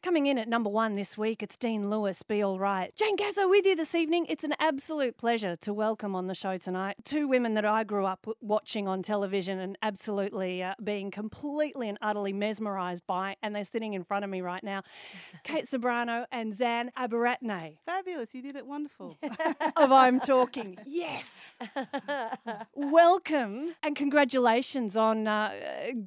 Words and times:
Coming 0.00 0.26
in 0.26 0.38
at 0.38 0.46
number 0.48 0.70
one 0.70 0.94
this 0.94 1.18
week, 1.18 1.42
it's 1.42 1.56
Dean 1.56 1.90
Lewis, 1.90 2.22
Be 2.22 2.40
All 2.40 2.56
Right. 2.56 2.94
Jane 2.94 3.16
Gazzo 3.16 3.50
with 3.50 3.66
you 3.66 3.74
this 3.74 3.96
evening. 3.96 4.26
It's 4.28 4.44
an 4.44 4.54
absolute 4.60 5.16
pleasure 5.16 5.56
to 5.56 5.74
welcome 5.74 6.14
on 6.14 6.28
the 6.28 6.36
show 6.36 6.56
tonight 6.56 6.94
two 7.04 7.26
women 7.26 7.54
that 7.54 7.64
I 7.64 7.82
grew 7.82 8.06
up 8.06 8.24
watching 8.40 8.86
on 8.86 9.02
television 9.02 9.58
and 9.58 9.76
absolutely 9.82 10.62
uh, 10.62 10.74
being 10.84 11.10
completely 11.10 11.88
and 11.88 11.98
utterly 12.00 12.32
mesmerised 12.32 13.08
by, 13.08 13.34
and 13.42 13.56
they're 13.56 13.64
sitting 13.64 13.94
in 13.94 14.04
front 14.04 14.24
of 14.24 14.30
me 14.30 14.40
right 14.40 14.62
now. 14.62 14.82
Kate 15.42 15.64
Ceberano 15.64 16.26
and 16.30 16.54
Zan 16.54 16.92
Abeyratne 16.96 17.78
Fabulous. 17.84 18.36
You 18.36 18.42
did 18.42 18.54
it 18.54 18.66
wonderful. 18.66 19.18
of 19.76 19.90
I'm 19.90 20.20
Talking. 20.20 20.78
Yes. 20.86 21.28
Welcome 22.74 23.74
and 23.82 23.96
congratulations 23.96 24.96
on 24.96 25.26
uh, 25.26 25.52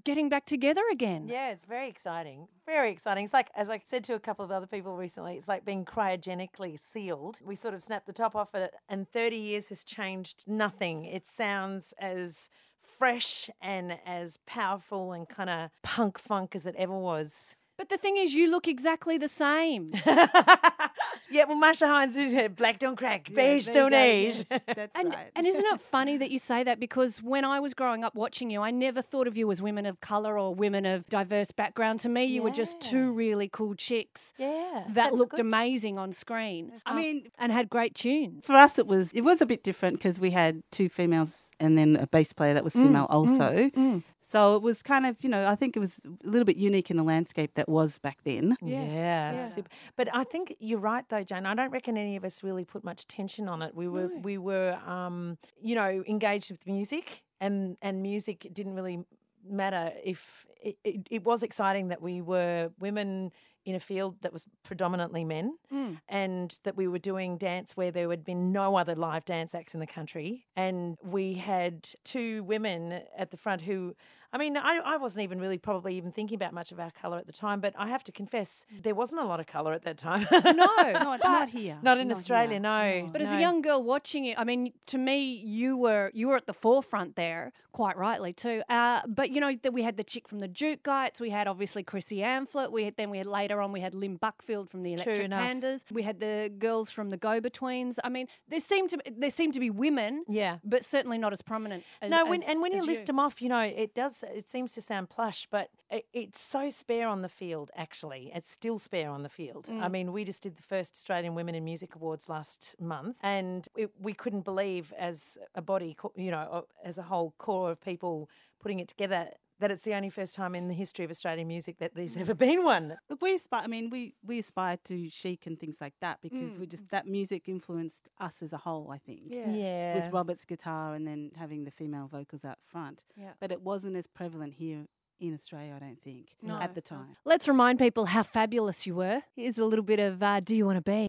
getting 0.05 0.29
back 0.29 0.45
together 0.45 0.81
again. 0.91 1.27
Yeah, 1.27 1.51
it's 1.51 1.65
very 1.65 1.89
exciting. 1.89 2.47
Very 2.65 2.91
exciting. 2.91 3.25
It's 3.25 3.33
like, 3.33 3.49
as 3.55 3.69
I 3.69 3.80
said 3.87 4.03
to 4.05 4.15
a 4.15 4.19
couple 4.19 4.45
of 4.45 4.51
other 4.51 4.67
people 4.67 4.95
recently, 4.95 5.35
it's 5.35 5.47
like 5.47 5.65
being 5.65 5.85
cryogenically 5.85 6.79
sealed. 6.79 7.39
We 7.43 7.55
sort 7.55 7.73
of 7.73 7.81
snapped 7.81 8.07
the 8.07 8.13
top 8.13 8.35
off 8.35 8.55
it, 8.55 8.73
and 8.89 9.09
30 9.09 9.35
years 9.35 9.67
has 9.69 9.83
changed 9.83 10.43
nothing. 10.47 11.05
It 11.05 11.27
sounds 11.27 11.93
as 11.99 12.49
fresh 12.79 13.49
and 13.61 13.97
as 14.05 14.37
powerful 14.45 15.13
and 15.13 15.27
kind 15.27 15.49
of 15.49 15.69
punk 15.83 16.19
funk 16.19 16.55
as 16.55 16.65
it 16.65 16.75
ever 16.77 16.97
was. 16.97 17.55
But 17.81 17.89
the 17.89 17.97
thing 17.97 18.17
is, 18.17 18.31
you 18.31 18.47
look 18.51 18.67
exactly 18.67 19.17
the 19.17 19.27
same. 19.27 19.91
yeah, 20.05 21.45
well, 21.47 21.55
Marcia 21.57 21.87
Hines, 21.87 22.15
black 22.55 22.77
don't 22.77 22.95
crack, 22.95 23.27
Yeah, 23.27 23.35
beige 23.35 23.67
don't 23.69 23.93
age. 23.93 24.45
yes, 24.51 24.61
That's 24.75 24.91
And, 24.99 25.13
right. 25.15 25.31
and 25.35 25.47
isn't 25.47 25.65
it 25.65 25.81
funny 25.95 26.15
that 26.17 26.29
you 26.29 26.37
say 26.37 26.63
that? 26.63 26.79
Because 26.79 27.23
when 27.23 27.43
I 27.43 27.59
was 27.59 27.73
growing 27.73 28.03
up 28.03 28.13
watching 28.13 28.51
you, 28.51 28.61
I 28.61 28.69
never 28.69 29.01
thought 29.01 29.27
of 29.27 29.35
you 29.35 29.49
as 29.51 29.63
women 29.63 29.87
of 29.87 29.99
colour 29.99 30.37
or 30.37 30.53
women 30.53 30.85
of 30.85 31.07
diverse 31.09 31.49
background. 31.51 32.01
To 32.01 32.09
me, 32.09 32.25
you 32.25 32.43
were 32.43 32.51
just 32.51 32.79
two 32.81 33.11
really 33.13 33.49
cool 33.51 33.73
chicks 33.73 34.31
Yeah, 34.37 34.83
that 34.89 35.13
looked 35.15 35.31
good. 35.31 35.39
amazing 35.39 35.97
on 35.97 36.13
screen. 36.13 36.73
I 36.85 36.91
Um, 36.91 36.97
mean, 36.97 37.31
and 37.39 37.51
had 37.51 37.67
great 37.67 37.95
tunes. 37.95 38.45
for 38.45 38.55
us, 38.55 38.77
it 38.77 38.85
was 38.85 39.11
it 39.13 39.21
was 39.21 39.41
a 39.41 39.45
bit 39.47 39.63
different 39.63 39.97
because 39.97 40.19
we 40.19 40.29
had 40.29 40.61
two 40.71 40.87
females 40.87 41.49
and 41.59 41.77
then 41.79 41.95
a 41.95 42.05
bass 42.05 42.31
player 42.31 42.53
that 42.53 42.63
was 42.63 42.73
female 42.73 43.07
also. 43.09 43.71
mm. 43.75 44.03
So 44.31 44.55
it 44.55 44.61
was 44.61 44.81
kind 44.81 45.05
of, 45.05 45.17
you 45.21 45.29
know, 45.29 45.45
I 45.47 45.55
think 45.55 45.75
it 45.75 45.79
was 45.79 45.99
a 46.05 46.27
little 46.27 46.45
bit 46.45 46.57
unique 46.57 46.89
in 46.89 46.97
the 46.97 47.03
landscape 47.03 47.55
that 47.55 47.67
was 47.67 47.99
back 47.99 48.19
then. 48.23 48.55
Yeah, 48.61 48.83
Yeah, 48.83 49.31
yeah. 49.35 49.47
super. 49.49 49.69
But 49.97 50.07
I 50.13 50.23
think 50.23 50.55
you're 50.59 50.79
right 50.79 51.03
though, 51.09 51.23
Jane. 51.23 51.45
I 51.45 51.53
don't 51.53 51.71
reckon 51.71 51.97
any 51.97 52.15
of 52.15 52.23
us 52.23 52.41
really 52.43 52.63
put 52.65 52.83
much 52.83 53.07
tension 53.07 53.49
on 53.49 53.61
it. 53.61 53.75
We 53.75 53.87
were 53.87 54.07
No. 54.07 54.19
we 54.23 54.37
were 54.37 54.73
um, 54.87 55.37
you 55.61 55.75
know, 55.75 56.03
engaged 56.07 56.49
with 56.51 56.65
music 56.65 57.23
and 57.39 57.77
and 57.81 58.01
music 58.01 58.47
didn't 58.53 58.75
really 58.75 58.99
matter 59.47 59.91
if 60.03 60.45
it, 60.61 60.77
it, 60.83 61.07
it 61.09 61.23
was 61.25 61.41
exciting 61.43 61.87
that 61.89 62.01
we 62.01 62.21
were 62.21 62.69
women 62.79 63.31
in 63.65 63.75
a 63.75 63.79
field 63.79 64.15
that 64.21 64.31
was 64.33 64.47
predominantly 64.63 65.23
men 65.23 65.55
Mm. 65.71 65.99
and 66.09 66.57
that 66.63 66.75
we 66.75 66.87
were 66.87 66.99
doing 66.99 67.37
dance 67.37 67.75
where 67.77 67.91
there 67.91 68.09
had 68.09 68.23
been 68.23 68.51
no 68.51 68.75
other 68.75 68.95
live 68.95 69.23
dance 69.25 69.53
acts 69.53 69.73
in 69.75 69.79
the 69.79 69.87
country. 69.87 70.45
And 70.55 70.97
we 71.03 71.35
had 71.35 71.87
two 72.03 72.43
women 72.43 73.01
at 73.17 73.29
the 73.31 73.37
front 73.37 73.61
who, 73.61 73.95
I 74.33 74.37
mean, 74.37 74.55
I, 74.57 74.79
I 74.83 74.97
wasn't 74.97 75.23
even 75.23 75.39
really 75.39 75.57
probably 75.57 75.95
even 75.97 76.11
thinking 76.11 76.35
about 76.35 76.53
much 76.53 76.71
of 76.71 76.79
our 76.79 76.91
colour 76.91 77.17
at 77.17 77.27
the 77.27 77.33
time, 77.33 77.59
but 77.59 77.73
I 77.77 77.87
have 77.89 78.03
to 78.05 78.11
confess, 78.11 78.65
there 78.81 78.95
wasn't 78.95 79.21
a 79.21 79.25
lot 79.25 79.39
of 79.39 79.47
colour 79.47 79.73
at 79.73 79.83
that 79.83 79.97
time. 79.97 80.25
No, 80.31 80.51
Not, 80.53 81.19
not 81.23 81.49
here. 81.57 81.77
Not 81.81 81.97
in 81.97 82.07
Not 82.07 82.17
Australia, 82.17 82.51
here. 82.51 82.59
no. 82.59 83.09
But 83.11 83.21
as 83.21 83.33
a 83.33 83.39
young 83.39 83.61
girl 83.61 83.83
watching 83.83 84.25
it, 84.25 84.39
I 84.39 84.43
mean, 84.43 84.73
to 84.87 84.97
me, 84.97 85.21
you 85.35 85.75
were 85.77 86.11
you 86.13 86.27
were 86.29 86.37
at 86.37 86.47
the 86.47 86.53
forefront 86.53 87.15
there, 87.15 87.51
quite 87.73 87.97
rightly 87.97 88.33
too. 88.33 88.61
Uh, 88.69 89.01
but 89.07 89.31
you 89.31 89.39
know 89.41 89.55
that 89.63 89.73
we 89.73 89.83
had 89.83 89.97
the 89.97 90.03
chick 90.03 90.27
from 90.27 90.39
the 90.39 90.47
Dugites, 90.47 91.19
we 91.19 91.29
had 91.29 91.47
obviously 91.47 91.83
Chrissy 91.83 92.17
Amphlett, 92.17 92.71
we 92.71 92.85
had 92.85 92.95
then 92.97 93.09
we 93.09 93.17
had 93.17 93.27
later 93.27 93.61
on 93.61 93.71
we 93.71 93.81
had 93.81 93.93
Lin 93.93 94.17
Buckfield 94.17 94.69
from 94.69 94.83
the 94.83 94.93
Electric 94.93 95.19
enough. 95.19 95.41
Pandas, 95.41 95.83
we 95.91 96.03
had 96.03 96.19
the 96.19 96.51
girls 96.57 96.89
from 96.89 97.09
the 97.09 97.17
Go 97.17 97.41
Betweens. 97.41 97.97
I 98.03 98.09
mean, 98.09 98.27
there 98.49 98.59
seemed 98.59 98.89
to 98.91 98.97
there 99.17 99.29
seemed 99.29 99.53
to 99.55 99.59
be 99.59 99.69
women, 99.69 100.23
Yeah. 100.29 100.57
but 100.63 100.85
certainly 100.85 101.17
not 101.17 101.33
as 101.33 101.41
prominent. 101.41 101.83
As, 102.01 102.09
No, 102.09 102.25
when, 102.25 102.43
as- 102.43 102.49
and 102.49 102.61
when 102.61 102.71
you 102.71 102.79
as 102.79 102.85
list 102.87 103.05
them 103.07 103.19
off, 103.19 103.41
you 103.41 103.49
know, 103.49 103.59
it 103.61 103.93
does, 103.93 104.20
it 104.23 104.49
seems 104.49 104.71
to 104.73 104.81
sound 104.81 105.09
plush, 105.09 105.47
but 105.49 105.69
it, 105.89 106.05
it's 106.13 106.39
so 106.39 106.69
spare 106.69 107.07
on 107.07 107.21
the 107.21 107.29
field, 107.29 107.71
actually. 107.75 108.31
It's 108.33 108.49
still 108.49 108.77
spare 108.79 109.09
on 109.09 109.23
the 109.23 109.29
field. 109.29 109.67
I 109.69 109.87
Mm. 109.87 109.91
mean, 109.91 110.11
we 110.11 110.23
just 110.23 110.43
did 110.43 110.55
the 110.55 110.63
first 110.63 110.93
Australian 110.95 111.35
Women 111.35 111.55
in 111.55 111.63
Music 111.63 111.95
Awards 111.95 112.29
last 112.29 112.75
month, 112.79 113.17
and 113.23 113.67
it, 113.75 113.91
we 113.99 114.13
couldn't 114.13 114.41
believe 114.45 114.93
as 114.97 115.37
a 115.55 115.61
body, 115.61 115.95
you 116.15 116.31
know, 116.31 116.65
as 116.83 116.97
a 116.97 117.03
whole 117.03 117.33
core 117.37 117.71
of 117.71 117.81
people 117.81 118.29
putting 118.59 118.79
it 118.79 118.87
together, 118.87 119.29
that 119.61 119.71
it's 119.71 119.83
the 119.83 119.93
only 119.93 120.09
first 120.09 120.35
time 120.35 120.53
in 120.55 120.67
the 120.67 120.73
history 120.73 121.05
of 121.05 121.11
Australian 121.11 121.47
music 121.47 121.77
that 121.79 121.95
there's 121.95 122.17
ever 122.17 122.33
been 122.33 122.63
one. 122.63 122.97
Look, 123.09 123.21
we 123.21 123.35
aspire. 123.35 123.61
I 123.63 123.67
mean, 123.67 123.89
we 123.89 124.13
we 124.25 124.39
aspire 124.39 124.77
to 124.85 125.09
chic 125.09 125.47
and 125.47 125.57
things 125.59 125.79
like 125.79 125.93
that 126.01 126.19
because 126.21 126.57
we 126.59 126.67
just 126.67 126.89
that 126.89 127.07
music 127.07 127.47
influenced 127.47 128.09
us 128.19 128.41
as 128.43 128.51
a 128.53 128.57
whole. 128.57 128.91
I 128.91 128.97
think. 128.97 129.21
Yeah. 129.27 129.49
Yeah. 129.51 129.95
With 129.95 130.11
Robert's 130.13 130.45
guitar 130.45 130.93
and 130.93 131.07
then 131.07 131.31
having 131.37 131.63
the 131.63 131.71
female 131.71 132.07
vocals 132.11 132.43
out 132.43 132.57
front, 132.67 133.05
Yeah. 133.15 133.31
but 133.39 133.51
it 133.51 133.61
wasn't 133.61 133.95
as 133.95 134.07
prevalent 134.07 134.55
here 134.55 134.85
in 135.19 135.33
Australia. 135.33 135.73
I 135.75 135.79
don't 135.79 136.01
think 136.01 136.35
No. 136.41 136.59
at 136.59 136.73
the 136.75 136.81
time. 136.81 137.15
Let's 137.25 137.47
remind 137.47 137.79
people 137.79 138.07
how 138.07 138.23
fabulous 138.23 138.85
you 138.87 138.95
were. 138.95 139.21
Here's 139.35 139.57
a 139.57 139.65
little 139.65 139.85
bit 139.85 139.99
of 139.99 140.21
uh, 140.23 140.39
"Do 140.39 140.55
You 140.55 140.65
Want 140.65 140.83
to 140.83 140.91
Be." 140.91 141.07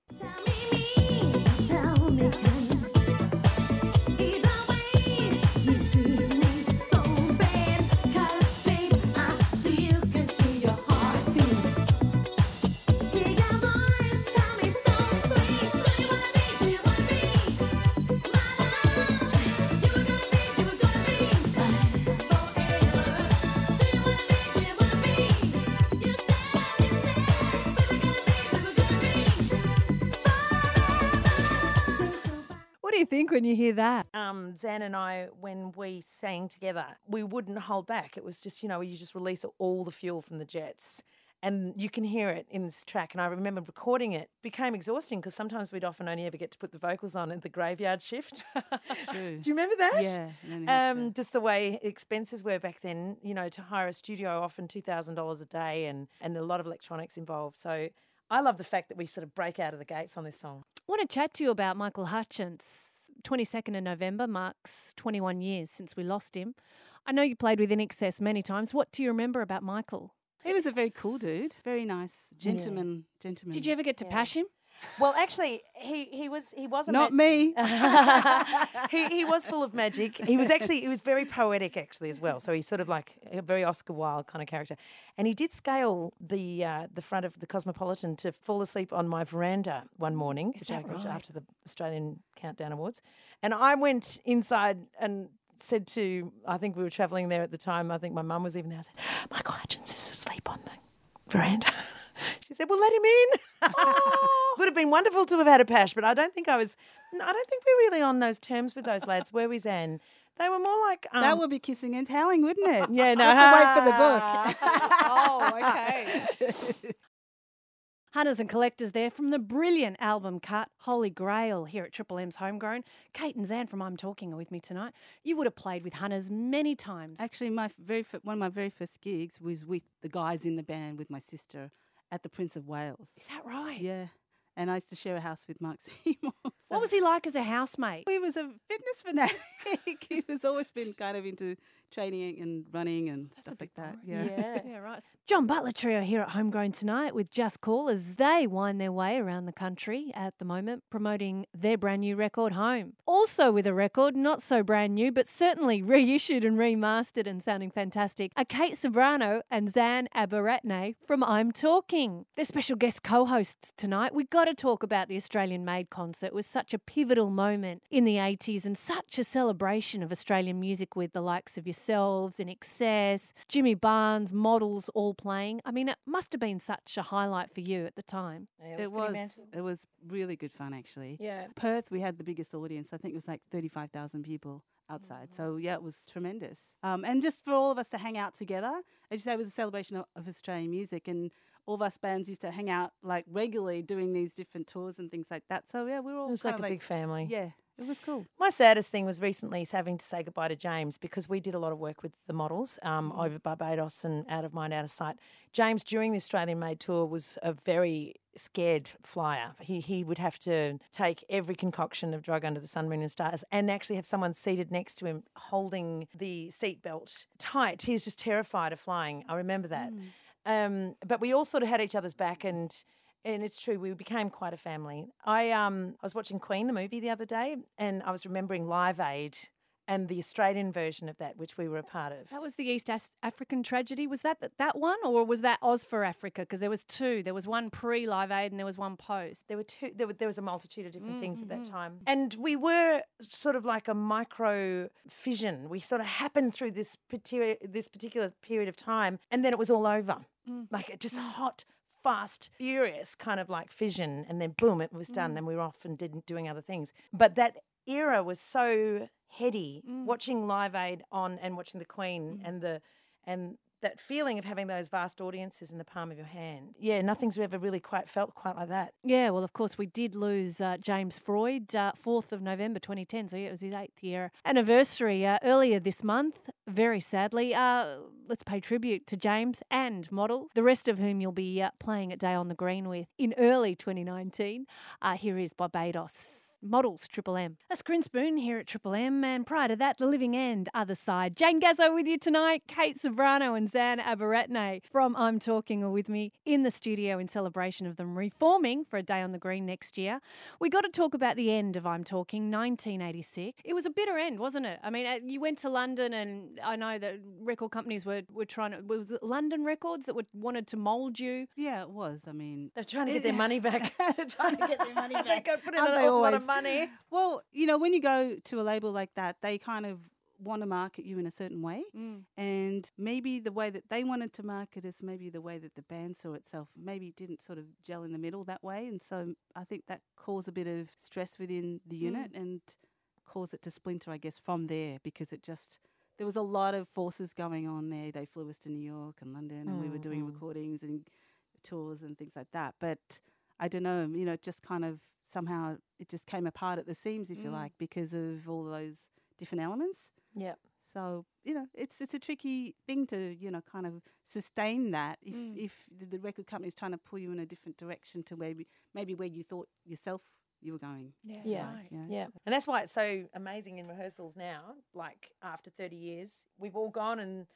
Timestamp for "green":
282.55-282.89, 299.39-299.67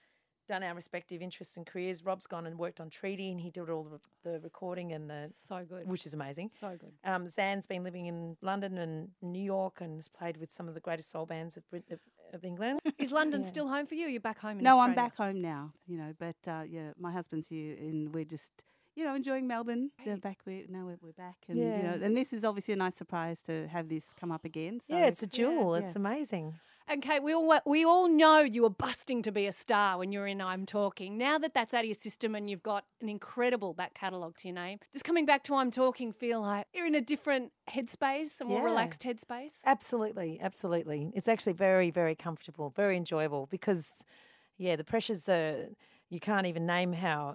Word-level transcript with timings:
done 0.47 0.63
our 0.63 0.75
respective 0.75 1.21
interests 1.23 1.57
and 1.57 1.67
careers. 1.67 2.05
Rob's 2.05 2.27
gone 2.27 2.47
and 2.47 2.59
worked 2.59 2.81
on 2.81 2.89
Treaty 2.91 3.31
and 3.31 3.41
he 3.41 3.51
did 3.51 3.69
all 3.69 3.85
the, 3.85 4.31
the 4.31 4.41
recording 4.41 4.93
and 4.93 5.11
the, 5.11 5.31
So 5.47 5.65
good. 5.69 5.87
which 5.89 6.07
is 6.07 6.15
amazing. 6.15 6.51
So 6.59 6.77
good. 6.79 6.93
Um, 7.05 7.29
Zan's 7.29 7.67
been 7.67 7.85
living 7.85 8.07
in 8.07 8.37
London 8.43 8.79
and 8.79 9.09
New 9.23 9.43
York 9.43 9.81
and 9.81 9.97
has 9.97 10.09
played 10.09 10.37
with 10.37 10.51
some 10.51 10.69
of 10.69 10.75
the 10.75 10.81
greatest 10.81 11.11
soul 11.11 11.27
bands 11.27 11.57
of, 11.57 11.69
Brit- 11.71 11.91
of, 11.91 12.01
of 12.33 12.45
England. 12.45 12.81
Is 12.99 13.13
London 13.13 13.45
still 13.45 13.69
home 13.69 13.87
for 13.87 13.95
you? 13.95 14.07
Or 14.07 14.09
you're 14.09 14.21
back 14.21 14.39
home 14.41 14.59
in 14.59 14.65
No, 14.65 14.81
I'm 14.81 14.95
back 14.95 15.17
home 15.17 15.41
now. 15.41 15.73
You 15.87 15.99
know, 15.99 16.13
but 16.19 16.37
uh, 16.51 16.63
yeah, 16.69 16.91
my 16.99 17.13
husband's 17.13 17.49
here, 17.49 17.77
and 17.79 18.13
we're 18.15 18.25
just 18.25 18.51
you 18.97 19.05
know 19.05 19.15
enjoying 19.15 19.47
Melbourne. 19.47 19.91
They're 20.05 20.17
back. 20.17 20.39
We 20.47 20.67
now 20.69 20.87
we're, 20.87 20.99
we're 21.03 21.13
back, 21.13 21.37
and 21.49 21.59
you 21.59 21.65
know, 21.65 21.99
and 22.03 22.17
this 22.17 22.33
is 22.33 22.45
obviously 22.45 22.75
a 22.75 22.77
nice 22.79 22.97
surprise 22.97 23.41
to 23.43 23.69
have 23.69 23.89
this 23.89 24.13
come 24.19 24.33
up 24.33 24.45
again. 24.45 24.81
So 24.81 24.97
yeah, 24.97 25.07
it's 25.07 25.23
a 25.23 25.27
jewel. 25.27 25.79
yeah. 25.79 25.87
It's 25.87 25.95
amazing. 25.97 26.59
And 26.89 27.03
Kate, 27.03 27.21
we 27.21 27.35
all 27.35 27.59
we 27.67 27.85
all 27.85 28.09
know 28.09 28.39
you 28.41 28.63
were 28.63 28.71
busting 28.71 29.21
to 29.23 29.33
be 29.33 29.47
a 29.47 29.53
star 29.53 29.99
when 29.99 30.13
you 30.13 30.21
were 30.21 30.27
in 30.29 30.41
I'm 30.41 30.65
Talking. 30.67 31.19
Now 31.19 31.37
that 31.39 31.53
that's 31.53 31.75
out 31.75 31.81
of 31.81 31.87
your 31.87 31.97
system 31.97 32.37
and 32.37 32.49
you've 32.49 32.63
got 32.63 32.85
an 33.01 33.09
incredible 33.09 33.75
back 33.75 33.95
catalogue 33.95 34.37
to 34.39 34.49
your 34.49 34.55
name, 34.55 34.79
does 34.93 35.03
coming 35.03 35.27
back 35.27 35.43
to 35.45 35.57
I'm 35.57 35.73
Talking 35.73 36.13
feel 36.13 36.43
like 36.43 36.67
you're 36.73 36.87
in 36.87 36.95
a 36.95 37.01
different 37.01 37.51
headspace, 37.69 38.41
a 38.41 38.45
more 38.45 38.59
Yeah. 38.61 38.65
relaxed 38.67 39.03
headspace? 39.03 39.63
Absolutely, 39.65 40.39
absolutely. 40.41 41.11
It's 41.13 41.27
actually 41.27 41.55
very, 41.55 41.91
very 41.91 42.15
comfortable, 42.15 42.71
very 42.71 42.97
enjoyable 42.97 43.47
because, 43.51 44.05
yeah, 44.57 44.77
the 44.77 44.85
pressures 44.85 45.29
are, 45.29 45.67
you 46.09 46.21
can't 46.21 46.47
even 46.47 46.67
name 46.67 46.93
how 46.93 47.35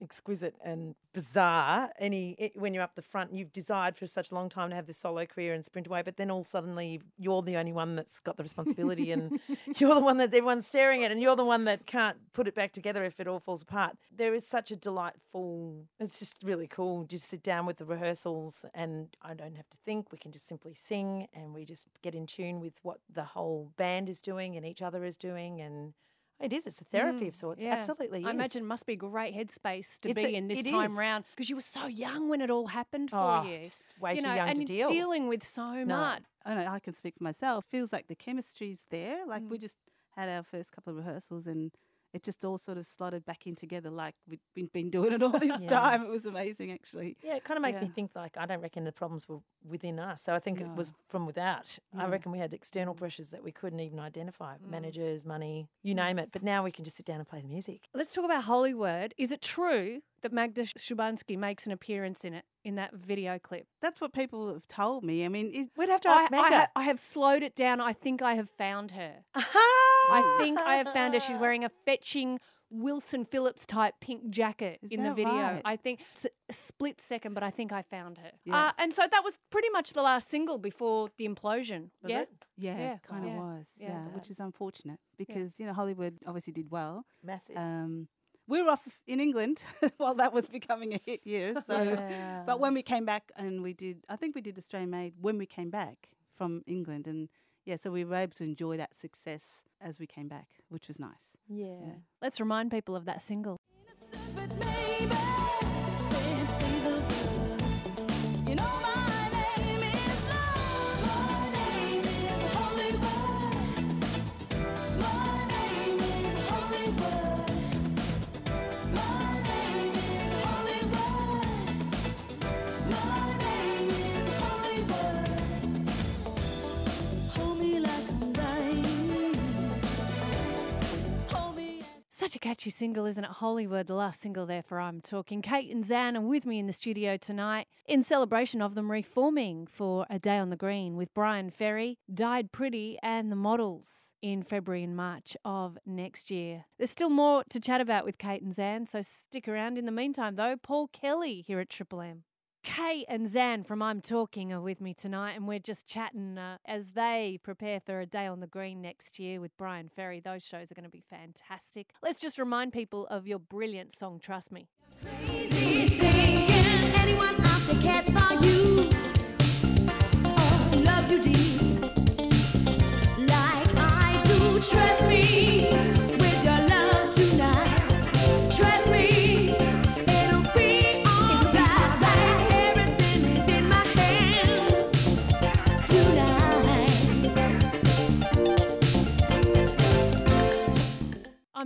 exquisite 0.00 0.56
and 0.64 0.94
bizarre. 1.12 1.90
Any 1.98 2.32
it, 2.38 2.52
when 2.56 2.74
you're 2.74 2.82
up 2.82 2.94
the 2.94 3.02
front, 3.02 3.32
you've 3.34 3.52
desired 3.52 3.96
for 3.96 4.06
such 4.06 4.30
a 4.30 4.34
long 4.34 4.48
time 4.48 4.70
to 4.70 4.76
have 4.76 4.86
this 4.86 4.98
solo 4.98 5.26
career 5.26 5.54
and 5.54 5.64
sprint 5.64 5.86
away, 5.86 6.02
but 6.02 6.16
then 6.16 6.30
all 6.30 6.44
suddenly 6.44 7.00
you're 7.18 7.42
the 7.42 7.56
only 7.56 7.72
one 7.72 7.96
that's 7.96 8.20
got 8.20 8.36
the 8.36 8.42
responsibility, 8.42 9.12
and 9.12 9.40
you're 9.78 9.94
the 9.94 10.00
one 10.00 10.16
that 10.18 10.28
everyone's 10.28 10.66
staring 10.66 11.04
at, 11.04 11.10
and 11.10 11.20
you're 11.20 11.36
the 11.36 11.44
one 11.44 11.64
that 11.64 11.86
can't 11.86 12.16
put 12.32 12.48
it 12.48 12.54
back 12.54 12.72
together 12.72 13.04
if 13.04 13.20
it 13.20 13.26
all 13.26 13.40
falls 13.40 13.62
apart. 13.62 13.96
There 14.14 14.34
is 14.34 14.46
such 14.46 14.70
a 14.70 14.76
delightful. 14.76 15.84
It's 15.98 16.18
just 16.18 16.36
really 16.42 16.66
cool. 16.66 17.04
Just 17.04 17.26
sit 17.26 17.42
down 17.42 17.66
with 17.66 17.78
the 17.78 17.84
rehearsals, 17.84 18.64
and 18.74 19.08
I 19.22 19.34
don't 19.34 19.56
have 19.56 19.68
to 19.70 19.76
think. 19.84 20.12
We 20.12 20.18
can 20.18 20.32
just 20.32 20.48
simply 20.48 20.74
sing, 20.74 21.28
and 21.34 21.54
we 21.54 21.64
just 21.64 21.88
get 22.02 22.14
in 22.14 22.26
tune 22.26 22.60
with 22.60 22.78
what 22.82 23.00
the 23.12 23.24
whole 23.24 23.72
band 23.76 24.08
is 24.08 24.20
doing 24.20 24.56
and 24.56 24.64
each 24.66 24.82
other 24.82 25.04
is 25.04 25.16
doing, 25.16 25.60
and 25.60 25.94
it 26.40 26.52
is. 26.52 26.66
It's 26.66 26.80
a 26.80 26.84
therapy 26.84 27.28
of 27.28 27.34
sorts. 27.36 27.64
Yeah. 27.64 27.74
Absolutely. 27.74 28.24
I 28.24 28.28
is. 28.30 28.34
imagine 28.34 28.62
it 28.62 28.66
must 28.66 28.86
be 28.86 28.94
a 28.94 28.96
great 28.96 29.34
headspace 29.34 29.98
to 30.00 30.08
It's 30.10 30.22
be 30.22 30.34
a- 30.34 30.38
in 30.38 30.48
this 30.48 30.62
time 30.64 30.90
is. 30.92 30.96
round 30.96 31.24
because 31.34 31.50
you 31.50 31.56
were 31.56 31.62
so 31.62 31.86
young 31.86 32.28
when 32.28 32.40
it 32.40 32.50
all 32.50 32.66
happened 32.68 33.10
for 33.10 33.16
Oh, 33.16 33.42
you. 33.42 33.64
just 33.64 33.84
way 34.00 34.14
you 34.14 34.20
too 34.20 34.26
know, 34.28 34.34
young 34.34 34.48
and 34.48 34.66
to 34.66 34.72
you're 34.74 34.88
deal. 34.88 34.90
dealing 34.98 35.28
with 35.28 35.44
so 35.46 35.84
No. 35.84 35.96
much. 35.96 36.22
I 36.44 36.54
know 36.54 36.66
I 36.66 36.78
can 36.80 36.94
speak 36.94 37.16
for 37.18 37.24
myself. 37.24 37.64
Feels 37.66 37.92
like 37.92 38.06
the 38.08 38.14
chemistry's 38.14 38.86
there. 38.90 39.26
Like 39.26 39.42
we 39.48 39.58
Mm. 39.58 39.60
just 39.62 39.76
had 40.16 40.28
our 40.28 40.42
first 40.42 40.72
couple 40.72 40.90
of 40.92 40.96
rehearsals 40.96 41.46
and 41.46 41.70
it 42.12 42.22
just 42.22 42.44
all 42.44 42.58
sort 42.58 42.78
of 42.78 42.86
slotted 42.86 43.24
back 43.24 43.46
in 43.46 43.54
together 43.54 43.90
like 43.90 44.14
we've 44.28 44.40
been, 44.54 44.68
been 44.72 44.90
doing 44.90 45.12
it 45.12 45.22
all 45.22 45.30
this 45.38 45.60
Yeah. 45.60 45.68
time. 45.68 46.02
It 46.02 46.10
was 46.10 46.26
amazing 46.26 46.72
actually. 46.72 47.16
Yeah, 47.22 47.36
it 47.36 47.44
kind 47.44 47.56
of 47.56 47.62
makes 47.62 47.80
me 47.80 47.88
think 47.88 48.12
like 48.14 48.36
I 48.36 48.46
don't 48.46 48.60
reckon 48.60 48.84
the 48.84 48.92
problems 48.92 49.28
were 49.28 49.38
within 49.68 49.98
us. 49.98 50.22
So 50.22 50.34
I 50.34 50.38
think 50.38 50.60
it 50.60 50.68
was 50.68 50.92
from 51.08 51.26
without. 51.26 51.78
I 51.96 52.04
mm. 52.04 52.10
reckon 52.10 52.32
we 52.32 52.38
had 52.38 52.54
external 52.54 52.94
pressures 52.94 53.30
that 53.30 53.42
we 53.42 53.52
couldn't 53.52 53.80
even 53.80 53.98
identify 53.98 54.54
mm. 54.54 54.70
managers, 54.70 55.24
money, 55.24 55.68
you 55.82 55.94
mm. 55.94 55.98
name 55.98 56.18
it. 56.18 56.30
But 56.32 56.42
now 56.42 56.64
we 56.64 56.70
can 56.70 56.84
just 56.84 56.96
sit 56.96 57.06
down 57.06 57.18
and 57.18 57.28
play 57.28 57.40
the 57.40 57.48
music. 57.48 57.88
Let's 57.94 58.12
talk 58.12 58.24
about 58.24 58.44
Hollywood. 58.44 59.14
Is 59.18 59.30
it 59.30 59.42
true 59.42 60.02
that 60.22 60.32
Magda 60.32 60.62
Szubanski 60.62 61.38
makes 61.38 61.66
an 61.66 61.72
appearance 61.72 62.24
in 62.24 62.34
it 62.34 62.44
in 62.64 62.74
that 62.76 62.94
video 62.94 63.38
clip? 63.38 63.66
That's 63.80 64.00
what 64.00 64.12
people 64.12 64.52
have 64.52 64.66
told 64.68 65.04
me. 65.04 65.24
I 65.24 65.28
mean, 65.28 65.50
it, 65.52 65.68
We'd 65.76 65.88
have 65.88 66.00
to 66.02 66.08
ask 66.08 66.26
I, 66.26 66.36
Magda. 66.36 66.56
ha- 66.56 66.68
I 66.76 66.82
have 66.84 67.00
slowed 67.00 67.42
it 67.42 67.54
down. 67.54 67.80
I 67.80 67.92
think 67.92 68.22
I 68.22 68.34
have 68.34 68.50
found 68.50 68.92
her. 68.92 69.24
Uh-huh. 69.34 69.79
I 70.10 70.36
think 70.40 70.58
I 70.58 70.76
have 70.76 70.92
found 70.92 71.14
her. 71.14 71.20
She's 71.20 71.38
wearing 71.44 71.64
a 71.64 71.70
fetching 71.84 72.38
Wilson 72.72 73.24
Phillips 73.24 73.66
type 73.66 73.94
pink 74.00 74.30
jacket 74.30 74.78
Is 74.82 74.92
in 74.92 75.02
the 75.02 75.12
video. 75.12 75.32
right? 75.34 75.62
I 75.64 75.76
think 75.76 76.00
it's 76.14 76.24
a 76.48 76.52
split 76.52 77.00
second, 77.00 77.34
but 77.34 77.42
I 77.42 77.50
think 77.50 77.72
I 77.72 77.82
found 77.82 78.18
her. 78.18 78.30
Yeah. 78.44 78.66
Uh, 78.68 78.72
and 78.78 78.92
so 78.94 79.02
that 79.10 79.24
was 79.24 79.34
pretty 79.50 79.70
much 79.70 79.92
the 79.92 80.02
last 80.02 80.30
single 80.30 80.56
before 80.56 81.08
the 81.18 81.26
implosion. 81.28 81.88
Was 82.02 82.12
yeah. 82.12 82.20
it? 82.20 82.28
yeah, 82.56 82.78
Yeah, 82.78 82.96
kind 82.98 83.24
of 83.24 83.30
yeah, 83.32 83.36
was. 83.38 83.66
yeah. 83.76 83.88
Yeah, 83.88 84.04
which 84.14 84.30
is 84.30 84.38
unfortunate 84.38 85.00
because 85.18 85.58
you 85.58 85.66
know 85.66 85.72
Hollywood 85.72 86.18
obviously 86.26 86.52
did 86.52 86.70
well. 86.70 87.04
Massive. 87.24 87.56
Um, 87.56 88.06
we 88.46 88.62
were 88.62 88.70
off 88.70 88.82
in 89.06 89.18
England 89.20 89.62
while 89.96 90.14
that 90.14 90.32
was 90.32 90.48
becoming 90.48 90.92
a 90.94 91.00
hit 91.04 91.20
year. 91.26 91.54
So, 91.66 91.82
Yeah. 91.82 92.42
but 92.46 92.58
when 92.60 92.72
we 92.74 92.82
came 92.82 93.04
back 93.04 93.32
and 93.36 93.62
we 93.62 93.72
did, 93.74 94.04
I 94.08 94.14
think 94.16 94.34
we 94.36 94.40
did 94.42 94.56
Australian 94.58 94.90
Made 94.90 95.14
when 95.20 95.38
we 95.38 95.46
came 95.46 95.70
back 95.70 96.08
from 96.36 96.62
England, 96.68 97.06
and 97.08 97.28
yeah, 97.70 97.76
so 97.76 97.88
we 97.92 98.04
were 98.04 98.16
able 98.16 98.32
to 98.32 98.42
enjoy 98.42 98.76
that 98.78 98.96
success 98.96 99.62
as 99.80 100.00
we 100.00 100.06
came 100.06 100.26
back, 100.26 100.48
which 100.70 100.88
was 100.88 100.98
nice. 100.98 101.36
yeah. 101.48 101.92
Let's 102.20 102.40
remind 102.40 102.72
people 102.72 102.96
of 102.96 103.04
that 103.04 103.22
single. 103.22 103.58
Catchy 132.60 132.68
single, 132.68 133.06
isn't 133.06 133.24
it? 133.24 133.30
Hollywood, 133.30 133.86
the 133.86 133.94
last 133.94 134.20
single 134.20 134.44
there 134.44 134.62
for 134.62 134.80
I'm 134.80 135.00
Talking. 135.00 135.40
Kate 135.40 135.74
and 135.74 135.82
Zan 135.82 136.14
are 136.14 136.20
with 136.20 136.44
me 136.44 136.58
in 136.58 136.66
the 136.66 136.74
studio 136.74 137.16
tonight 137.16 137.66
in 137.86 138.02
celebration 138.02 138.60
of 138.60 138.74
them 138.74 138.90
reforming 138.90 139.66
for 139.66 140.04
A 140.10 140.18
Day 140.18 140.36
on 140.36 140.50
the 140.50 140.56
Green 140.56 140.94
with 140.94 141.14
Bryan 141.14 141.48
Ferry, 141.48 141.96
Died 142.12 142.52
Pretty, 142.52 142.98
and 143.02 143.32
the 143.32 143.36
models 143.36 144.12
in 144.20 144.42
February 144.42 144.84
and 144.84 144.94
March 144.94 145.38
of 145.42 145.78
next 145.86 146.30
year. 146.30 146.66
There's 146.76 146.90
still 146.90 147.08
more 147.08 147.44
to 147.48 147.60
chat 147.60 147.80
about 147.80 148.04
with 148.04 148.18
Kate 148.18 148.42
and 148.42 148.54
Zan, 148.54 148.86
so 148.86 149.00
stick 149.00 149.48
around. 149.48 149.78
In 149.78 149.86
the 149.86 149.90
meantime, 149.90 150.36
though, 150.36 150.56
Paul 150.62 150.88
Kelly 150.88 151.42
here 151.46 151.60
at 151.60 151.70
Triple 151.70 152.02
M. 152.02 152.24
Kay 152.62 153.06
and 153.08 153.28
Zan 153.28 153.64
from 153.64 153.80
I'm 153.80 154.00
Talking 154.00 154.52
are 154.52 154.60
with 154.60 154.80
me 154.80 154.92
tonight, 154.92 155.32
and 155.32 155.48
we're 155.48 155.58
just 155.58 155.86
chatting 155.86 156.36
uh, 156.36 156.58
as 156.66 156.90
they 156.90 157.38
prepare 157.42 157.80
for 157.80 158.00
a 158.00 158.06
day 158.06 158.26
on 158.26 158.40
the 158.40 158.46
green 158.46 158.82
next 158.82 159.18
year 159.18 159.40
with 159.40 159.56
Bryan 159.56 159.88
Ferry. 159.88 160.20
Those 160.20 160.42
shows 160.42 160.70
are 160.70 160.74
going 160.74 160.84
to 160.84 160.90
be 160.90 161.04
fantastic. 161.08 161.90
Let's 162.02 162.20
just 162.20 162.38
remind 162.38 162.72
people 162.72 163.06
of 163.06 163.26
your 163.26 163.38
brilliant 163.38 163.96
song, 163.96 164.20
Trust 164.20 164.52
Me. 164.52 164.68
Crazy 165.26 165.80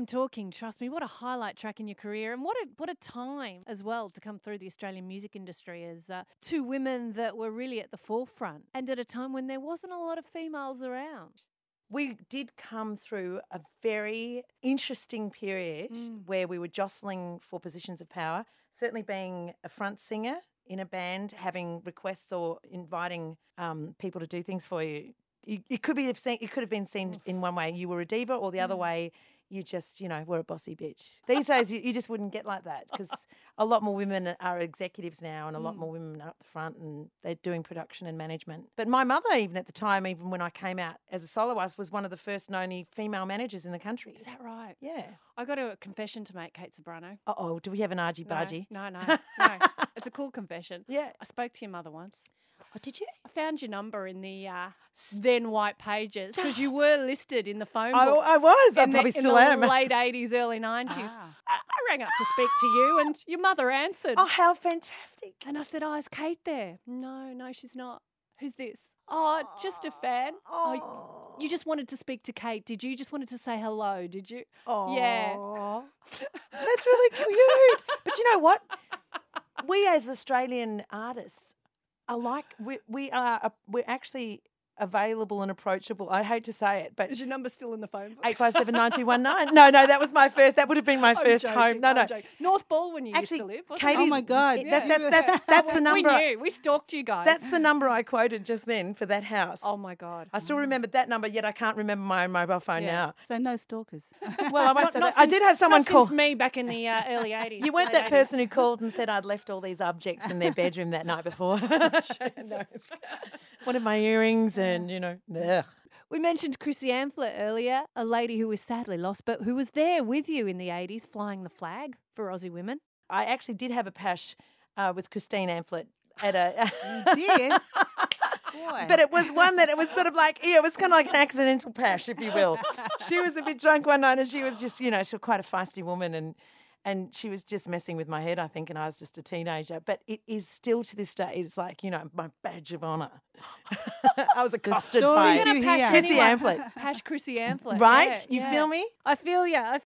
I'm 0.05 0.09
Talking, 0.09 0.51
Trust 0.51 0.83
Me. 0.83 0.91
What 0.91 1.03
a 1.03 1.07
highlight 1.07 1.57
track 1.57 1.81
in 1.81 1.89
your 1.89 1.95
career, 1.95 2.35
and 2.35 2.43
what 2.45 2.59
a 2.59 2.67
what 2.77 2.91
a 2.91 2.95
time 2.97 3.63
as 3.67 3.83
well 3.83 4.11
to 4.11 4.21
come 4.21 4.39
through 4.39 4.59
the 4.59 4.67
Australian 4.67 5.09
music 5.09 5.35
industry 5.35 5.83
as 5.83 6.11
uh, 6.11 6.25
two 6.43 6.63
women 6.63 7.15
that 7.15 7.39
were 7.39 7.51
really 7.51 7.81
at 7.81 7.91
the 7.91 7.97
forefront, 7.97 8.65
and 8.75 8.91
at 8.91 8.99
a 8.99 9.05
time 9.07 9.33
when 9.33 9.47
there 9.47 9.61
wasn't 9.61 9.95
a 9.95 9.97
lot 9.97 10.19
of 10.19 10.27
females 10.27 10.83
around. 10.83 11.41
we 11.89 12.19
did 12.29 12.55
come 12.59 12.97
through 12.99 13.41
a 13.51 13.61
very 13.83 14.43
interesting 14.61 15.31
period 15.31 15.93
Mm. 15.93 16.27
where 16.27 16.47
we 16.47 16.59
were 16.59 16.69
jostling 16.69 17.39
for 17.41 17.59
positions 17.59 18.03
of 18.03 18.11
power. 18.11 18.45
Certainly, 18.75 19.05
being 19.05 19.55
a 19.65 19.71
front 19.71 20.01
singer 20.01 20.37
in 20.67 20.81
a 20.81 20.85
band, 20.85 21.33
having 21.33 21.81
requests 21.87 22.31
or 22.31 22.59
inviting 22.71 23.39
um, 23.57 23.95
people 23.99 24.21
to 24.21 24.27
do 24.27 24.43
things 24.43 24.67
for 24.67 24.83
you. 24.83 25.15
you 25.47 25.63
it 25.71 25.83
could 25.83 25.97
be 25.97 26.13
seen, 26.15 26.39
it 26.43 26.51
could 26.51 26.63
have 26.63 26.71
been 26.79 26.87
seen 26.87 27.21
in 27.25 27.41
one 27.41 27.55
way 27.55 27.71
you 27.71 27.89
were 27.89 28.03
a 28.03 28.07
diva, 28.07 28.35
or 28.35 28.51
the 28.53 28.61
other 28.61 28.77
way 28.77 29.11
you 29.49 29.63
just 29.63 30.01
you 30.01 30.09
know 30.09 30.23
were 30.27 30.39
a 30.39 30.45
bossy 30.45 30.75
bitch. 30.75 31.11
These 31.27 31.47
days 31.47 31.73
you, 31.73 31.81
you 31.81 31.93
just 31.93 32.09
wouldn't 32.09 32.33
get 32.33 32.47
like 32.47 32.65
that 32.65 32.85
because 32.91 33.27
a 33.59 33.65
lot 33.65 33.83
more 33.83 33.95
women 33.95 34.35
are 34.41 34.59
executives 34.59 35.23
now, 35.23 35.49
and 35.49 35.57
a 35.57 35.61
lot 35.61 35.77
more 35.77 35.91
women 35.91 36.21
are 36.21 36.29
up 36.29 36.39
the 36.39 36.45
front, 36.45 36.77
and 36.77 37.09
they're 37.23 37.37
doing 37.37 37.63
production 37.63 38.07
and 38.07 38.19
management. 38.19 38.65
But 38.77 38.89
my 38.89 39.05
mother, 39.05 39.29
even 39.37 39.57
at 39.57 39.67
the 39.67 39.73
time, 39.73 40.07
even 40.07 40.31
when 40.31 40.41
I 40.41 40.51
came 40.51 40.79
out 40.79 40.97
as 41.11 41.23
a 41.23 41.29
soloist, 41.29 41.79
was 41.79 41.91
one 41.91 42.05
of 42.05 42.11
the 42.11 42.17
first 42.17 42.49
and 42.49 42.57
only 42.57 42.87
female 42.91 43.27
managers 43.27 43.67
in 43.67 43.73
the 43.73 43.79
country. 43.79 44.15
Is 44.19 44.25
that 44.25 44.41
right? 44.43 44.75
Yeah. 44.81 45.05
I 45.37 45.45
got 45.45 45.59
a 45.59 45.77
confession 45.81 46.25
to 46.27 46.35
make, 46.37 46.55
Kate 46.55 46.73
Ceberano. 46.75 47.19
Uh 47.27 47.35
oh, 47.37 47.59
do 47.59 47.71
we 47.71 47.79
have 47.81 47.93
an 47.93 47.99
argy 47.99 48.25
No, 48.29 48.35
bargy? 48.35 48.67
No, 48.71 48.89
no, 48.89 49.01
no. 49.07 49.49
It's 49.97 50.07
a 50.07 50.11
cool 50.11 50.31
confession. 50.33 50.85
Yeah. 50.89 51.11
I 51.21 51.25
spoke 51.25 51.53
to 51.53 51.61
your 51.63 51.71
mother 51.71 51.91
once. 51.91 52.19
Oh, 52.77 52.79
did 52.83 52.99
you? 52.99 53.07
I 53.25 53.29
found 53.29 53.63
your 53.63 53.71
number 53.71 54.07
in 54.07 54.21
the 54.21 54.49
uh, 54.49 54.69
then 55.21 55.51
white 55.51 55.79
pages 55.79 56.35
because 56.35 56.59
you 56.59 56.71
were 56.73 56.97
listed 56.97 57.47
in 57.47 57.59
the 57.61 57.67
phone 57.67 57.93
book. 57.93 58.19
I 58.25 58.37
was. 58.37 58.77
I 58.77 58.85
in 58.85 58.91
the- 58.91 58.95
probably 58.97 59.11
in 59.11 59.21
still 59.21 59.35
the 59.37 59.41
am. 59.43 59.61
late 59.77 59.91
80s, 59.91 60.33
early 60.33 60.59
90s. 60.59 60.91
Ah. 60.99 61.37
I, 61.49 61.53
I 61.53 61.91
rang 61.91 62.03
up 62.03 62.09
to 62.09 62.25
speak 62.35 62.49
to 62.61 62.67
you, 62.67 62.99
and 63.05 63.17
your 63.27 63.41
mother 63.41 63.71
answered. 63.71 64.15
Oh, 64.17 64.27
how 64.27 64.55
fantastic. 64.55 65.35
And 65.47 65.57
I 65.57 65.63
said, 65.63 65.83
Oh, 65.83 65.95
is 65.95 66.09
Kate 66.09 66.41
there? 66.45 66.79
No, 66.87 67.33
no, 67.33 67.53
she's 67.53 67.77
not. 67.77 68.03
Who's 68.41 68.55
this? 68.55 68.81
Oh, 69.09 69.43
just 69.63 69.85
a 69.85 69.91
fan. 69.91 70.33
Oh, 70.51 71.37
you 71.39 71.49
just 71.49 71.67
wanted 71.67 71.89
to 71.89 71.97
speak 71.97 72.23
to 72.25 72.33
Kate, 72.33 72.65
did 72.65 72.83
you? 72.83 72.91
You 72.91 72.97
just 72.97 73.13
wanted 73.13 73.29
to 73.29 73.39
say 73.39 73.61
hello, 73.61 74.07
did 74.09 74.31
you? 74.31 74.43
Oh. 74.67 74.97
Yeah. 74.97 75.37
That's 76.53 76.87
really 76.87 77.11
cute. 77.11 77.83
but 78.05 78.19
you 78.19 78.33
know 78.33 78.39
what? 78.41 78.63
We 79.69 79.87
as 79.87 80.09
Australian 80.09 80.85
artists 80.91 81.55
are 82.09 82.19
like 82.19 82.55
we 82.59 82.79
we 82.89 83.11
are 83.11 83.53
we're 83.69 83.85
actually 83.87 84.43
available 84.79 85.43
and 85.43 85.51
approachable. 85.51 86.09
I 86.11 86.23
hate 86.23 86.45
to 86.45 86.53
say 86.53 86.81
it, 86.83 86.93
but 86.97 87.11
Is 87.11 87.19
your 87.21 87.29
number 87.29 87.49
still 87.49 87.75
in 87.75 87.81
the 87.81 87.87
phone? 87.87 88.11
book? 88.15 88.25
eight 88.27 88.37
five 88.37 88.55
seven 88.55 88.75
nine 88.75 88.91
two 88.91 89.07
one 89.07 89.23
nine. 89.23 89.55
No, 89.55 89.71
no, 89.71 89.87
that 89.87 90.01
was 90.01 90.13
my 90.13 90.29
first. 90.29 90.57
That 90.57 90.69
would 90.69 90.77
have 90.77 90.87
been 90.87 91.01
my 91.01 91.11
I'm 91.17 91.17
first 91.17 91.45
joking, 91.45 91.59
home. 91.59 91.81
No, 91.81 91.89
I'm 91.91 91.97
no. 91.97 92.07
joking. 92.07 92.25
North 92.41 92.69
Balwyn 92.69 93.07
you 93.07 93.15
Actually, 93.15 93.39
used 93.39 93.39
to 93.39 93.45
live. 93.45 93.63
wasn't 93.71 93.81
Katie, 93.89 94.03
it? 94.03 94.07
Oh 94.07 94.09
my 94.09 94.21
God. 94.21 94.59
it- 94.59 94.71
That's, 94.71 94.89
that's, 94.89 95.11
that's, 95.11 95.41
that's 95.47 95.73
the 95.73 95.81
number. 95.89 96.09
We 96.11 96.27
knew. 96.27 96.41
We 96.41 96.51
stalked 96.51 96.93
you 96.93 97.03
guys. 97.03 97.27
That's 97.27 97.51
the 97.51 97.59
number 97.59 97.89
I 97.89 98.03
quoted 98.03 98.45
just 98.45 98.67
then 98.67 98.95
for 98.95 99.07
that 99.07 99.25
house. 99.25 99.61
Oh 99.65 99.77
my 99.77 99.95
god. 99.95 100.29
I 100.33 100.39
still 100.39 100.57
remembered 100.57 100.93
that 100.93 101.09
number, 101.09 101.29
yet 101.29 101.45
I 101.45 101.53
can't 101.53 101.77
remember 101.77 102.05
my 102.05 102.25
own 102.25 102.33
mobile 102.33 102.61
phone 102.61 102.83
Yeah. 102.83 102.93
now. 102.93 103.15
So 103.27 103.39
no 103.39 103.57
stalkers. 103.57 104.05
Well, 104.51 104.69
I 104.69 104.73
won't 104.73 104.77
Not- 104.85 104.93
say 104.93 104.99
not 105.01 105.15
that. 105.15 105.21
I 105.21 105.27
did 105.27 105.43
have 105.43 105.57
someone 105.57 105.81
not 105.83 105.87
call. 105.89 106.07
since 106.07 106.17
me 106.17 106.35
back 106.35 106.57
in 106.57 106.67
the 106.67 106.87
uh, 106.89 107.03
early 107.09 107.31
80s. 107.31 107.65
You 107.65 107.73
weren't 107.73 107.87
late 107.93 107.93
that 107.95 108.07
80s. 108.07 108.11
person 108.11 108.39
who 108.39 108.47
called 108.47 108.81
and 108.83 108.93
said 108.93 109.09
I'd 109.09 109.25
left 109.25 109.51
all 109.51 109.61
these 109.61 109.81
objects 109.81 110.29
in 110.31 110.39
their 110.39 110.53
bedroom 110.53 110.91
that 110.91 111.07
night 111.07 111.25
before. 111.25 111.59
No, 111.61 111.91
it's 112.73 112.91
One 113.65 113.77
of 113.77 113.83
my 113.83 113.99
earrings, 113.99 114.59
and 114.59 114.91
you 114.91 115.01
know, 115.01 115.19
ugh. 115.35 115.65
We 116.11 116.21
mentioned 116.21 116.59
Chrissy 116.59 116.89
Amphlett 116.89 117.35
earlier, 117.39 117.83
a 117.97 118.05
lady 118.05 118.39
who 118.39 118.49
was 118.49 118.61
sadly 118.61 118.97
lost, 118.99 119.25
but 119.25 119.43
who 119.43 119.55
was 119.55 119.71
there 119.71 120.05
with 120.05 120.29
you 120.29 120.47
in 120.47 120.59
the 120.59 120.69
80s 120.69 121.07
flying 121.11 121.43
the 121.43 121.49
flag 121.49 121.97
for 122.15 122.27
Aussie 122.27 122.51
women. 122.51 122.81
I 123.11 123.25
actually 123.25 123.55
did 123.55 123.71
have 123.71 123.87
a 123.87 123.91
pash 123.91 124.37
uh, 124.77 124.93
with 124.95 125.11
Christine 125.11 125.49
Amphlett 125.49 125.87
at 126.23 126.35
a. 126.35 126.71
Dear. 127.15 127.59
Boy. 128.53 128.85
But 128.87 129.01
it 129.01 129.11
was 129.11 129.31
one 129.33 129.57
that 129.57 129.69
it 129.69 129.77
was 129.77 129.89
sort 129.91 130.07
of 130.07 130.15
like, 130.15 130.39
yeah, 130.43 130.57
it 130.57 130.63
was 130.63 130.77
kind 130.77 130.93
of 130.93 130.97
like 130.97 131.09
an 131.09 131.17
accidental 131.17 131.73
pash, 131.73 132.09
if 132.09 132.21
you 132.21 132.31
will. 132.33 132.59
she 133.09 133.21
was 133.21 133.37
a 133.37 133.43
bit 133.43 133.59
drunk 133.59 133.87
one 133.87 134.03
night 134.03 134.19
and 134.21 134.29
she 134.29 134.45
was 134.45 134.61
just, 134.61 134.81
you 134.81 134.93
know, 134.93 135.03
she's 135.03 135.19
quite 135.21 135.41
a 135.41 135.43
feisty 135.43 135.83
woman 135.83 136.15
and 136.15 136.37
and 136.85 137.15
she 137.15 137.31
was 137.31 137.43
just 137.43 137.69
messing 137.69 137.97
with 137.97 138.09
my 138.09 138.21
head, 138.21 138.39
I 138.39 138.47
think, 138.47 138.69
and 138.69 138.79
I 138.79 138.87
was 138.87 138.99
just 138.99 139.17
a 139.17 139.23
teenager. 139.23 139.81
But 139.85 140.01
it 140.07 140.21
is 140.27 140.49
still 140.49 140.85
to 140.85 140.97
this 140.97 141.15
day, 141.15 141.33
it's 141.37 141.57
like, 141.57 141.83
you 141.83 141.91
know, 141.91 142.11
my 142.13 142.31
badge 142.43 142.73
of 142.73 142.85
honour. 142.85 143.11
I 144.37 144.43
was 144.43 144.53
accosted 144.55 145.03
by 145.03 145.37
stories 145.37 145.39
We're 145.39 145.45
gonna 145.45 145.61
you 145.61 145.65
hear. 145.65 145.91
Chrissy 145.91 146.17
Amphlett. 146.17 146.75
Pash 146.75 147.01
Chrissy 147.01 147.39
Amphlett. 147.39 147.81
Right? 147.81 148.09
yeah, 148.29 148.35
you 148.35 148.41
yeah. 148.41 148.51
feel 148.51 148.67
me? 148.67 148.87
I 149.05 149.15
feel 149.15 149.47
you. 149.47 149.57
I 149.57 149.79